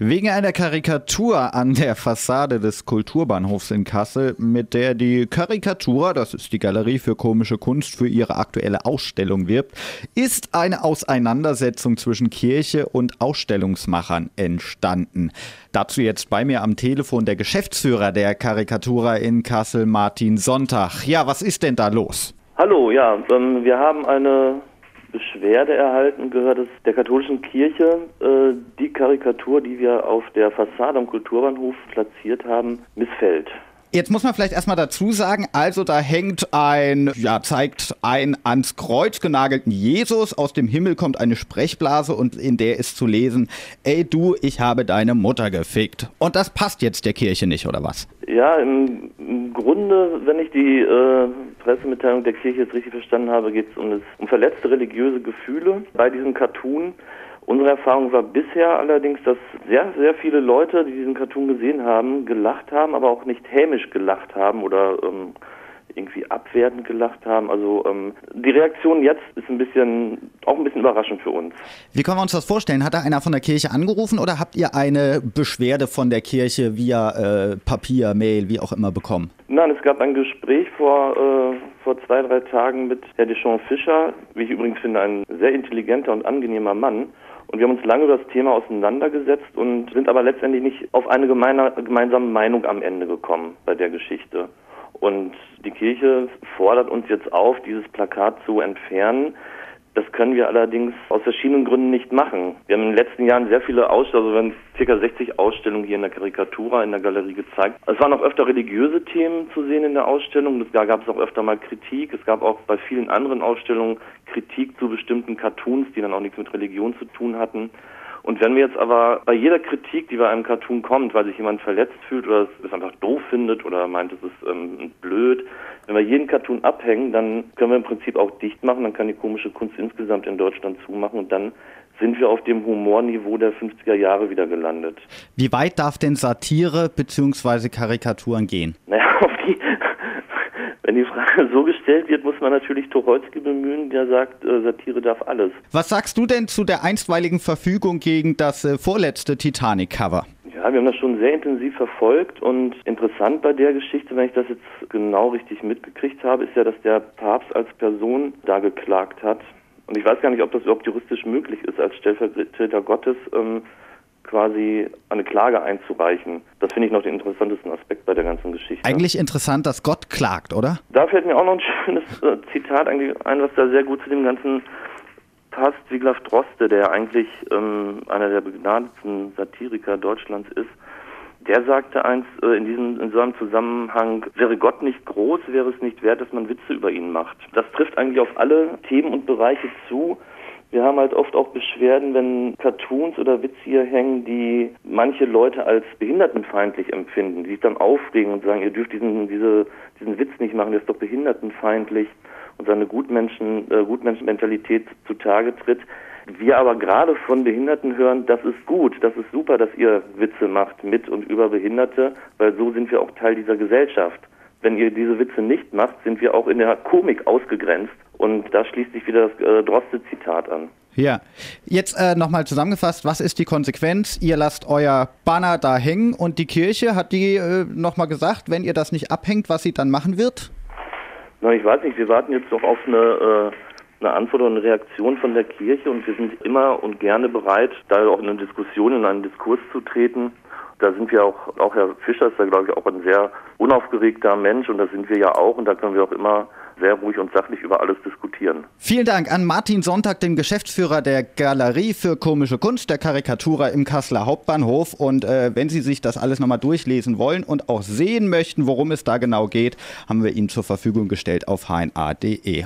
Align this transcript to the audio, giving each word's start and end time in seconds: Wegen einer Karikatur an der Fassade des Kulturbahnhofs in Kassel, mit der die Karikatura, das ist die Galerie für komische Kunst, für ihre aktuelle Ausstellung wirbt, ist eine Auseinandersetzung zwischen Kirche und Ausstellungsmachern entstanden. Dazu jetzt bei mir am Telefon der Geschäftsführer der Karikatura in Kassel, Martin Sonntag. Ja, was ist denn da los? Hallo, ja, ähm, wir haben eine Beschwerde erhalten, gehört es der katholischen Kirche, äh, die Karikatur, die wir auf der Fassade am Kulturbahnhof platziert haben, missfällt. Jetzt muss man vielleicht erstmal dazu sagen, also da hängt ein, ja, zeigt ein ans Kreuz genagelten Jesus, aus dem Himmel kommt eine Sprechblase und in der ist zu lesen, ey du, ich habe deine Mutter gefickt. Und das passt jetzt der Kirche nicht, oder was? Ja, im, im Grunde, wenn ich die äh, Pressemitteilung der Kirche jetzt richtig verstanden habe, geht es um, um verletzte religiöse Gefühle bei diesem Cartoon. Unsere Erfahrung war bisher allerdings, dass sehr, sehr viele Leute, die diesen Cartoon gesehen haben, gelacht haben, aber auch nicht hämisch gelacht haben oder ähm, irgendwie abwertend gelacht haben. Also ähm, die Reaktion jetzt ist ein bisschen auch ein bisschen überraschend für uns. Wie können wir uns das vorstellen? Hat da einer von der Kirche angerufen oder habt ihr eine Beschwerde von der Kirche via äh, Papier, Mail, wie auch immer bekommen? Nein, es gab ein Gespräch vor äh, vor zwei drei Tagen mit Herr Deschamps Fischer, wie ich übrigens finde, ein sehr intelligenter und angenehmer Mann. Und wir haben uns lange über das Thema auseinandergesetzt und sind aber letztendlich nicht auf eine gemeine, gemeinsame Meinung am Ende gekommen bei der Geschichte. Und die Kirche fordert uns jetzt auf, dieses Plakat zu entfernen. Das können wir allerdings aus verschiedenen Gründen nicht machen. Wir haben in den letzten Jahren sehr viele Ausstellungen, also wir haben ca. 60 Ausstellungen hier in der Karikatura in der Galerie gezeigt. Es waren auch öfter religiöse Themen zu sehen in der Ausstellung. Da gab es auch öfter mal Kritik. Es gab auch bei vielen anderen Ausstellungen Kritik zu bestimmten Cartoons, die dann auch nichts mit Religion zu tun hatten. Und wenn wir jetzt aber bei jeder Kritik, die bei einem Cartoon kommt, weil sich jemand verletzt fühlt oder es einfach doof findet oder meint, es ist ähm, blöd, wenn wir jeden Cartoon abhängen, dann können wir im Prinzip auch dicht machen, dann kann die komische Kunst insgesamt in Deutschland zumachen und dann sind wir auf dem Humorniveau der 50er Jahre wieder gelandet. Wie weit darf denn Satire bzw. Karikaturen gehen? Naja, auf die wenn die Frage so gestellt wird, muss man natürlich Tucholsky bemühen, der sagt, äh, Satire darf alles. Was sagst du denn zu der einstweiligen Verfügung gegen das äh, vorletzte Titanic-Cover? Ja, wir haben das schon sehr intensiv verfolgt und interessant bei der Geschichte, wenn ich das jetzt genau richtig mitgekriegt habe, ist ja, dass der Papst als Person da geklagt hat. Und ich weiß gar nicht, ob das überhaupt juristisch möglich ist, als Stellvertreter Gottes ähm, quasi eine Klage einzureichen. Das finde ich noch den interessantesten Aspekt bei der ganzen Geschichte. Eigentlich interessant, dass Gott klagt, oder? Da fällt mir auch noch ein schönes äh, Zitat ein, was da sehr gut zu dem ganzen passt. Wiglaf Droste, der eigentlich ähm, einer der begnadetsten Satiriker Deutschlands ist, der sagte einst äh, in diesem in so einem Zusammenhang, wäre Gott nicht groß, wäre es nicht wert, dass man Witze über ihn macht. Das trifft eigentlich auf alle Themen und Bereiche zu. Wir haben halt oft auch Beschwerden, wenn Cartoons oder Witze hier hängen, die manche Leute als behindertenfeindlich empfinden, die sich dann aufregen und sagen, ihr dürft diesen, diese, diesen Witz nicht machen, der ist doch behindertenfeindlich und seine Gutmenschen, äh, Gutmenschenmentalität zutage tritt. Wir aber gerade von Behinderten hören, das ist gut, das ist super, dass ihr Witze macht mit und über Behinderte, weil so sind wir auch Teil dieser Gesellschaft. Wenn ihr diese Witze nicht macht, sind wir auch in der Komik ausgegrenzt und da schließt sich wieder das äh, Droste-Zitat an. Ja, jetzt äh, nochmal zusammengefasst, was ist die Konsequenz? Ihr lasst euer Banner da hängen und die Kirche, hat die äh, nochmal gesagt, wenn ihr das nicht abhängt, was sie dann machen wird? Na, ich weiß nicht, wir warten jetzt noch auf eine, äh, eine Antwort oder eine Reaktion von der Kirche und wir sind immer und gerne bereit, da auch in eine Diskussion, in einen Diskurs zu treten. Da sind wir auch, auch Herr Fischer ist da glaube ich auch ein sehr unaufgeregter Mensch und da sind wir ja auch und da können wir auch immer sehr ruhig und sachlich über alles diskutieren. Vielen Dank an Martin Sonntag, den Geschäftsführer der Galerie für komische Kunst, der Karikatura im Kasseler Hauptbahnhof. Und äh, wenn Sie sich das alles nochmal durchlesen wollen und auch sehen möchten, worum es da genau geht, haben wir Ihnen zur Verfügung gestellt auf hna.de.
Wegen 0.00 0.28
einer 0.28 0.50
Karikatur 0.50 1.54
an 1.54 1.74
der 1.74 1.94
Fassade 1.94 2.58
des 2.58 2.84
Kulturbahnhofs 2.84 3.70
in 3.70 3.84
Kassel, 3.84 4.34
mit 4.38 4.74
der 4.74 4.94
die 4.94 5.26
Karikatura, 5.26 6.12
das 6.12 6.34
ist 6.34 6.52
die 6.52 6.58
Galerie 6.58 6.98
für 6.98 7.14
komische 7.14 7.58
Kunst, 7.58 7.94
für 7.94 8.08
ihre 8.08 8.36
aktuelle 8.36 8.86
Ausstellung 8.86 9.46
wirbt, 9.46 9.78
ist 10.16 10.52
eine 10.52 10.82
Auseinandersetzung 10.82 11.96
zwischen 11.96 12.28
Kirche 12.28 12.86
und 12.86 13.20
Ausstellungsmachern 13.20 14.30
entstanden. 14.34 15.30
Dazu 15.70 16.00
jetzt 16.00 16.28
bei 16.28 16.44
mir 16.44 16.62
am 16.62 16.74
Telefon 16.74 17.24
der 17.24 17.36
Geschäftsführer 17.36 18.10
der 18.10 18.34
Karikatura 18.34 19.14
in 19.14 19.44
Kassel, 19.44 19.86
Martin 19.86 20.38
Sonntag. 20.38 21.06
Ja, 21.06 21.28
was 21.28 21.40
ist 21.40 21.62
denn 21.62 21.76
da 21.76 21.86
los? 21.86 22.34
Hallo, 22.56 22.90
ja, 22.90 23.22
ähm, 23.30 23.62
wir 23.62 23.78
haben 23.78 24.04
eine 24.06 24.60
Beschwerde 25.14 25.74
erhalten, 25.74 26.28
gehört 26.30 26.58
es 26.58 26.66
der 26.84 26.92
katholischen 26.92 27.40
Kirche, 27.40 27.98
äh, 28.18 28.52
die 28.80 28.92
Karikatur, 28.92 29.60
die 29.60 29.78
wir 29.78 30.04
auf 30.04 30.24
der 30.34 30.50
Fassade 30.50 30.98
am 30.98 31.06
Kulturbahnhof 31.06 31.76
platziert 31.92 32.44
haben, 32.44 32.80
missfällt. 32.96 33.48
Jetzt 33.94 34.10
muss 34.10 34.24
man 34.24 34.34
vielleicht 34.34 34.54
erstmal 34.54 34.74
dazu 34.74 35.12
sagen, 35.12 35.46
also 35.52 35.84
da 35.84 36.00
hängt 36.00 36.52
ein, 36.52 37.12
ja, 37.14 37.42
zeigt 37.42 37.94
ein 38.02 38.36
ans 38.42 38.74
Kreuz 38.74 39.20
genagelten 39.20 39.70
Jesus, 39.70 40.34
aus 40.34 40.52
dem 40.52 40.66
Himmel 40.66 40.96
kommt 40.96 41.20
eine 41.20 41.36
Sprechblase 41.36 42.12
und 42.16 42.34
in 42.34 42.56
der 42.56 42.80
ist 42.80 42.96
zu 42.96 43.06
lesen, 43.06 43.48
ey 43.84 44.04
du, 44.04 44.34
ich 44.42 44.58
habe 44.58 44.84
deine 44.84 45.14
Mutter 45.14 45.52
gefickt. 45.52 46.08
Und 46.18 46.34
das 46.34 46.50
passt 46.50 46.82
jetzt 46.82 47.04
der 47.04 47.12
Kirche 47.12 47.46
nicht, 47.46 47.68
oder 47.68 47.84
was? 47.84 48.08
Ja, 48.34 48.56
im, 48.56 49.12
im 49.16 49.54
Grunde, 49.54 50.20
wenn 50.24 50.40
ich 50.40 50.50
die 50.50 50.80
äh, 50.80 51.28
Pressemitteilung 51.60 52.24
der 52.24 52.32
Kirche 52.32 52.62
jetzt 52.62 52.74
richtig 52.74 52.92
verstanden 52.92 53.30
habe, 53.30 53.52
geht 53.52 53.70
es 53.70 53.76
um, 53.76 54.02
um 54.18 54.26
verletzte 54.26 54.68
religiöse 54.68 55.20
Gefühle 55.20 55.84
bei 55.92 56.10
diesem 56.10 56.34
Cartoon. 56.34 56.94
Unsere 57.46 57.70
Erfahrung 57.70 58.10
war 58.10 58.24
bisher 58.24 58.76
allerdings, 58.76 59.20
dass 59.24 59.36
sehr, 59.68 59.86
sehr 59.96 60.14
viele 60.14 60.40
Leute, 60.40 60.84
die 60.84 60.90
diesen 60.90 61.14
Cartoon 61.14 61.46
gesehen 61.46 61.84
haben, 61.84 62.26
gelacht 62.26 62.72
haben, 62.72 62.96
aber 62.96 63.08
auch 63.08 63.24
nicht 63.24 63.44
hämisch 63.52 63.88
gelacht 63.90 64.34
haben 64.34 64.64
oder 64.64 64.98
ähm, 65.04 65.34
irgendwie 65.94 66.28
abwertend 66.30 66.86
gelacht 66.86 67.24
haben. 67.24 67.50
Also 67.50 67.84
ähm, 67.86 68.12
die 68.34 68.50
Reaktion 68.50 69.02
jetzt 69.02 69.22
ist 69.36 69.48
ein 69.48 69.58
bisschen 69.58 70.30
auch 70.46 70.56
ein 70.56 70.64
bisschen 70.64 70.80
überraschend 70.80 71.20
für 71.22 71.30
uns. 71.30 71.54
Wie 71.92 72.02
können 72.02 72.18
wir 72.18 72.22
uns 72.22 72.32
das 72.32 72.44
vorstellen? 72.44 72.84
Hat 72.84 72.94
da 72.94 73.00
einer 73.00 73.20
von 73.20 73.32
der 73.32 73.40
Kirche 73.40 73.70
angerufen 73.70 74.18
oder 74.18 74.38
habt 74.38 74.56
ihr 74.56 74.74
eine 74.74 75.20
Beschwerde 75.22 75.86
von 75.86 76.10
der 76.10 76.20
Kirche 76.20 76.76
via 76.76 77.10
äh, 77.10 77.56
Papier, 77.56 78.14
Mail, 78.14 78.48
wie 78.48 78.60
auch 78.60 78.72
immer 78.72 78.92
bekommen? 78.92 79.30
Nein, 79.48 79.70
es 79.70 79.82
gab 79.82 80.00
ein 80.00 80.14
Gespräch 80.14 80.66
vor 80.76 81.16
äh, 81.16 81.56
vor 81.84 81.96
zwei 82.06 82.22
drei 82.22 82.40
Tagen 82.40 82.88
mit 82.88 83.02
Herr 83.16 83.26
Deschamps 83.26 83.64
Fischer, 83.68 84.14
wie 84.34 84.44
ich 84.44 84.50
übrigens 84.50 84.78
finde, 84.80 85.00
ein 85.00 85.24
sehr 85.38 85.52
intelligenter 85.52 86.12
und 86.12 86.24
angenehmer 86.24 86.74
Mann. 86.74 87.08
Und 87.48 87.58
wir 87.58 87.68
haben 87.68 87.76
uns 87.76 87.84
lange 87.84 88.04
über 88.04 88.18
das 88.18 88.26
Thema 88.28 88.52
auseinandergesetzt 88.52 89.54
und 89.54 89.92
sind 89.92 90.08
aber 90.08 90.22
letztendlich 90.22 90.62
nicht 90.62 90.88
auf 90.92 91.06
eine 91.06 91.26
gemeine, 91.26 91.72
gemeinsame 91.76 92.26
Meinung 92.26 92.64
am 92.64 92.82
Ende 92.82 93.06
gekommen 93.06 93.56
bei 93.66 93.74
der 93.74 93.90
Geschichte. 93.90 94.48
Und 95.04 95.32
die 95.62 95.70
Kirche 95.70 96.30
fordert 96.56 96.88
uns 96.88 97.06
jetzt 97.10 97.30
auf, 97.30 97.60
dieses 97.66 97.86
Plakat 97.88 98.38
zu 98.46 98.60
entfernen. 98.60 99.34
Das 99.92 100.10
können 100.12 100.34
wir 100.34 100.48
allerdings 100.48 100.94
aus 101.10 101.20
verschiedenen 101.20 101.66
Gründen 101.66 101.90
nicht 101.90 102.10
machen. 102.10 102.56
Wir 102.66 102.76
haben 102.76 102.84
in 102.84 102.96
den 102.96 102.96
letzten 102.96 103.26
Jahren 103.26 103.48
sehr 103.50 103.60
viele 103.60 103.90
Ausstellungen, 103.90 104.34
also 104.34 104.50
wir 104.78 104.88
haben 104.88 105.00
ca. 105.02 105.06
60 105.06 105.38
Ausstellungen 105.38 105.84
hier 105.84 105.96
in 105.96 106.00
der 106.00 106.10
Karikatura 106.10 106.82
in 106.82 106.90
der 106.90 107.00
Galerie 107.00 107.34
gezeigt. 107.34 107.78
Es 107.86 108.00
waren 108.00 108.14
auch 108.14 108.22
öfter 108.22 108.46
religiöse 108.46 109.04
Themen 109.04 109.50
zu 109.52 109.62
sehen 109.64 109.84
in 109.84 109.92
der 109.92 110.08
Ausstellung. 110.08 110.64
Da 110.72 110.86
gab 110.86 111.02
es 111.02 111.08
auch 111.08 111.18
öfter 111.18 111.42
mal 111.42 111.58
Kritik. 111.58 112.14
Es 112.14 112.24
gab 112.24 112.40
auch 112.40 112.60
bei 112.60 112.78
vielen 112.78 113.10
anderen 113.10 113.42
Ausstellungen 113.42 113.98
Kritik 114.26 114.78
zu 114.78 114.88
bestimmten 114.88 115.36
Cartoons, 115.36 115.86
die 115.94 116.00
dann 116.00 116.12
auch 116.12 116.20
nichts 116.20 116.38
mit 116.38 116.52
Religion 116.52 116.94
zu 116.98 117.04
tun 117.06 117.36
hatten. 117.36 117.70
Und 118.24 118.40
wenn 118.40 118.54
wir 118.54 118.66
jetzt 118.66 118.78
aber 118.78 119.20
bei 119.26 119.34
jeder 119.34 119.58
Kritik, 119.58 120.08
die 120.08 120.16
bei 120.16 120.28
einem 120.28 120.44
Cartoon 120.44 120.80
kommt, 120.80 121.12
weil 121.12 121.26
sich 121.26 121.36
jemand 121.36 121.60
verletzt 121.60 121.98
fühlt 122.08 122.26
oder 122.26 122.48
es 122.64 122.72
einfach 122.72 122.92
doof 123.02 123.20
findet 123.28 123.66
oder 123.66 123.86
meint, 123.86 124.12
es 124.12 124.22
ist 124.22 124.48
ähm, 124.48 124.92
blöd, 125.02 125.44
wenn 125.86 125.94
wir 125.94 126.02
jeden 126.02 126.26
Cartoon 126.26 126.64
abhängen, 126.64 127.12
dann 127.12 127.44
können 127.56 127.72
wir 127.72 127.76
im 127.76 127.82
Prinzip 127.82 128.16
auch 128.16 128.30
dicht 128.38 128.64
machen, 128.64 128.84
dann 128.84 128.94
kann 128.94 129.08
die 129.08 129.12
komische 129.12 129.50
Kunst 129.50 129.74
insgesamt 129.78 130.26
in 130.26 130.38
Deutschland 130.38 130.78
zumachen 130.86 131.18
und 131.18 131.30
dann 131.30 131.52
sind 132.00 132.18
wir 132.18 132.28
auf 132.28 132.42
dem 132.44 132.64
Humorniveau 132.64 133.38
der 133.38 133.52
50er 133.52 133.94
Jahre 133.94 134.30
wieder 134.30 134.46
gelandet. 134.46 134.98
Wie 135.36 135.52
weit 135.52 135.78
darf 135.78 135.98
denn 135.98 136.16
Satire 136.16 136.90
bzw. 136.94 137.68
Karikaturen 137.68 138.46
gehen? 138.46 138.74
Naja, 138.86 139.04
auf 139.20 139.30
die 139.46 139.56
wenn 140.84 140.96
die 140.96 141.04
Frage 141.04 141.48
so 141.50 141.64
gestellt 141.64 142.10
wird, 142.10 142.24
muss 142.24 142.38
man 142.40 142.52
natürlich 142.52 142.88
Tucholsky 142.90 143.40
bemühen, 143.40 143.88
der 143.88 144.06
sagt, 144.06 144.44
äh, 144.44 144.60
Satire 144.60 145.00
darf 145.00 145.26
alles. 145.26 145.50
Was 145.72 145.88
sagst 145.88 146.18
du 146.18 146.26
denn 146.26 146.46
zu 146.46 146.62
der 146.62 146.84
einstweiligen 146.84 147.38
Verfügung 147.40 148.00
gegen 148.00 148.36
das 148.36 148.66
äh, 148.66 148.76
vorletzte 148.76 149.38
Titanic-Cover? 149.38 150.26
Ja, 150.54 150.70
wir 150.70 150.78
haben 150.78 150.86
das 150.86 150.96
schon 150.96 151.18
sehr 151.18 151.32
intensiv 151.32 151.74
verfolgt 151.76 152.42
und 152.42 152.76
interessant 152.84 153.40
bei 153.40 153.54
der 153.54 153.72
Geschichte, 153.72 154.14
wenn 154.14 154.26
ich 154.26 154.34
das 154.34 154.44
jetzt 154.50 154.90
genau 154.90 155.28
richtig 155.28 155.62
mitgekriegt 155.62 156.22
habe, 156.22 156.44
ist 156.44 156.54
ja, 156.54 156.64
dass 156.64 156.78
der 156.84 157.00
Papst 157.00 157.54
als 157.56 157.68
Person 157.78 158.34
da 158.44 158.58
geklagt 158.58 159.22
hat. 159.22 159.40
Und 159.86 159.96
ich 159.96 160.04
weiß 160.04 160.20
gar 160.20 160.30
nicht, 160.30 160.42
ob 160.42 160.52
das 160.52 160.62
überhaupt 160.62 160.86
juristisch 160.86 161.24
möglich 161.24 161.62
ist, 161.64 161.78
als 161.78 161.94
Stellvertreter 161.96 162.80
Gottes 162.80 163.16
ähm, 163.34 163.62
quasi 164.22 164.88
eine 165.10 165.22
Klage 165.22 165.62
einzureichen. 165.62 166.40
Das 166.60 166.72
finde 166.72 166.86
ich 166.86 166.92
noch 166.92 167.02
den 167.02 167.14
interessantesten 167.14 167.70
Aspekt 167.70 168.06
bei 168.06 168.14
der 168.14 168.24
ganzen 168.24 168.52
Geschichte. 168.52 168.84
Eigentlich 168.84 169.18
interessant, 169.18 169.66
dass 169.66 169.82
Gott 169.82 170.08
klagt, 170.08 170.52
oder? 170.54 170.78
Da 170.90 171.06
fällt 171.06 171.26
mir 171.26 171.36
auch 171.36 171.44
noch 171.44 171.52
ein 171.52 171.60
schönes 171.84 172.04
äh, 172.22 172.38
Zitat 172.52 172.88
ein, 172.88 173.14
was 173.42 173.50
da 173.56 173.68
sehr 173.68 173.84
gut 173.84 174.02
zu 174.02 174.10
dem 174.10 174.24
ganzen 174.24 174.62
passt. 175.50 175.78
Wiglaf 175.90 176.18
Droste, 176.20 176.68
der 176.68 176.90
eigentlich 176.90 177.28
ähm, 177.50 178.00
einer 178.08 178.28
der 178.28 178.40
begnadetsten 178.40 179.32
Satiriker 179.36 179.96
Deutschlands 179.96 180.48
ist, 180.56 180.70
der 181.46 181.62
sagte 181.64 182.04
einst 182.04 182.28
äh, 182.42 182.56
in 182.56 182.64
diesem 182.64 183.00
in 183.00 183.10
so 183.10 183.20
einem 183.20 183.34
Zusammenhang, 183.36 184.26
wäre 184.34 184.56
Gott 184.56 184.82
nicht 184.82 185.04
groß, 185.04 185.40
wäre 185.48 185.70
es 185.70 185.80
nicht 185.82 186.02
wert, 186.02 186.20
dass 186.20 186.32
man 186.32 186.48
Witze 186.48 186.72
über 186.72 186.90
ihn 186.90 187.12
macht. 187.12 187.36
Das 187.52 187.64
trifft 187.72 187.96
eigentlich 187.98 188.20
auf 188.20 188.36
alle 188.36 188.78
Themen 188.88 189.12
und 189.12 189.26
Bereiche 189.26 189.68
zu. 189.88 190.18
Wir 190.70 190.82
haben 190.82 190.98
halt 190.98 191.14
oft 191.14 191.36
auch 191.36 191.48
Beschwerden, 191.48 192.14
wenn 192.14 192.56
Cartoons 192.58 193.16
oder 193.18 193.40
Witze 193.42 193.60
hier 193.62 193.84
hängen, 193.84 194.24
die 194.24 194.74
manche 194.82 195.24
Leute 195.24 195.64
als 195.64 195.84
behindertenfeindlich 196.00 196.92
empfinden, 196.92 197.44
die 197.44 197.50
sich 197.50 197.60
dann 197.60 197.76
aufregen 197.76 198.32
und 198.32 198.44
sagen, 198.44 198.62
ihr 198.62 198.70
dürft 198.70 198.92
diesen, 198.92 199.28
diese, 199.28 199.66
diesen 200.00 200.18
Witz 200.18 200.30
nicht 200.40 200.52
machen, 200.52 200.72
der 200.72 200.80
ist 200.80 200.88
doch 200.88 200.96
behindertenfeindlich 200.96 202.08
und 202.58 202.66
seine 202.66 202.86
Gutmenschen, 202.86 203.70
äh, 203.70 203.84
Gutmenschenmentalität 203.84 204.86
zutage 205.06 205.54
tritt. 205.56 205.78
Wir 206.26 206.56
aber 206.56 206.76
gerade 206.76 207.16
von 207.26 207.44
Behinderten 207.44 207.96
hören, 207.96 208.24
das 208.26 208.40
ist 208.44 208.64
gut, 208.66 208.96
das 209.02 209.14
ist 209.16 209.30
super, 209.30 209.58
dass 209.58 209.68
ihr 209.76 210.02
Witze 210.16 210.48
macht 210.48 210.82
mit 210.82 211.08
und 211.08 211.24
über 211.30 211.50
Behinderte, 211.50 212.14
weil 212.38 212.54
so 212.56 212.72
sind 212.72 212.90
wir 212.90 213.00
auch 213.00 213.10
Teil 213.12 213.34
dieser 213.34 213.56
Gesellschaft. 213.56 214.20
Wenn 214.62 214.78
ihr 214.78 214.90
diese 214.90 215.18
Witze 215.18 215.42
nicht 215.42 215.74
macht, 215.74 215.94
sind 216.04 216.22
wir 216.22 216.34
auch 216.34 216.48
in 216.48 216.58
der 216.58 216.76
Komik 216.76 217.26
ausgegrenzt 217.26 217.92
und 218.16 218.46
da 218.54 218.64
schließt 218.64 218.92
sich 218.92 219.06
wieder 219.06 219.28
das 219.28 219.40
äh, 219.46 219.62
Droste-Zitat 219.62 220.48
an. 220.48 220.70
Ja, 220.96 221.20
jetzt 221.66 221.94
äh, 222.00 222.14
nochmal 222.14 222.46
zusammengefasst, 222.46 223.04
was 223.04 223.20
ist 223.20 223.38
die 223.38 223.44
Konsequenz? 223.44 224.18
Ihr 224.22 224.36
lasst 224.36 224.66
euer 224.68 225.08
Banner 225.24 225.58
da 225.58 225.76
hängen 225.76 226.14
und 226.14 226.38
die 226.38 226.46
Kirche, 226.46 226.94
hat 226.94 227.12
die 227.12 227.36
äh, 227.36 227.64
nochmal 227.68 228.06
gesagt, 228.06 228.48
wenn 228.48 228.62
ihr 228.62 228.74
das 228.74 228.92
nicht 228.92 229.10
abhängt, 229.10 229.48
was 229.48 229.64
sie 229.64 229.72
dann 229.72 229.90
machen 229.90 230.16
wird? 230.16 230.52
Na, 231.40 231.52
ich 231.52 231.64
weiß 231.64 231.82
nicht, 231.82 231.98
wir 231.98 232.08
warten 232.08 232.32
jetzt 232.32 232.50
noch 232.50 232.62
auf 232.62 232.78
eine, 232.86 232.96
äh, 232.96 233.73
eine 234.04 234.14
Antwort 234.14 234.42
oder 234.42 234.50
eine 234.50 234.62
Reaktion 234.62 235.16
von 235.18 235.34
der 235.34 235.44
Kirche 235.44 235.90
und 235.90 236.06
wir 236.06 236.14
sind 236.14 236.40
immer 236.42 236.82
und 236.82 237.00
gerne 237.00 237.28
bereit, 237.28 237.72
da 237.88 238.06
auch 238.06 238.20
in 238.20 238.28
eine 238.28 238.38
Diskussion, 238.38 238.92
in 238.92 239.04
einen 239.04 239.22
Diskurs 239.22 239.60
zu 239.72 239.80
treten. 239.80 240.32
Da 240.80 240.92
sind 240.92 241.10
wir 241.10 241.24
auch, 241.24 241.56
auch 241.58 241.74
Herr 241.74 241.94
Fischer 242.04 242.26
ist 242.26 242.38
da 242.38 242.44
glaube 242.44 242.66
ich 242.68 242.76
auch 242.76 242.86
ein 242.86 243.02
sehr 243.02 243.30
unaufgeregter 243.58 244.36
Mensch 244.36 244.68
und 244.68 244.78
da 244.78 244.86
sind 244.88 245.08
wir 245.08 245.18
ja 245.18 245.34
auch 245.34 245.56
und 245.56 245.64
da 245.64 245.74
können 245.74 245.94
wir 245.94 246.04
auch 246.04 246.12
immer 246.12 246.48
sehr 246.80 246.94
ruhig 246.94 247.18
und 247.18 247.32
sachlich 247.32 247.60
über 247.60 247.80
alles 247.80 247.96
diskutieren. 248.04 248.64
Vielen 248.78 249.04
Dank 249.04 249.30
an 249.30 249.44
Martin 249.44 249.82
Sonntag, 249.82 250.20
den 250.20 250.36
Geschäftsführer 250.36 251.02
der 251.02 251.22
Galerie 251.22 251.94
für 251.94 252.16
komische 252.16 252.58
Kunst, 252.58 252.90
der 252.90 252.98
Karikatura 252.98 253.68
im 253.68 253.84
Kasseler 253.84 254.26
Hauptbahnhof. 254.26 254.94
Und 254.94 255.24
äh, 255.24 255.52
wenn 255.54 255.68
Sie 255.68 255.80
sich 255.80 256.00
das 256.00 256.16
alles 256.16 256.40
nochmal 256.40 256.58
durchlesen 256.58 257.18
wollen 257.18 257.44
und 257.44 257.68
auch 257.68 257.82
sehen 257.82 258.28
möchten, 258.28 258.66
worum 258.66 258.90
es 258.90 259.04
da 259.04 259.18
genau 259.18 259.46
geht, 259.46 259.76
haben 260.08 260.24
wir 260.24 260.32
Ihnen 260.32 260.48
zur 260.48 260.64
Verfügung 260.64 261.08
gestellt 261.08 261.48
auf 261.48 261.68
hna.de. 261.68 262.64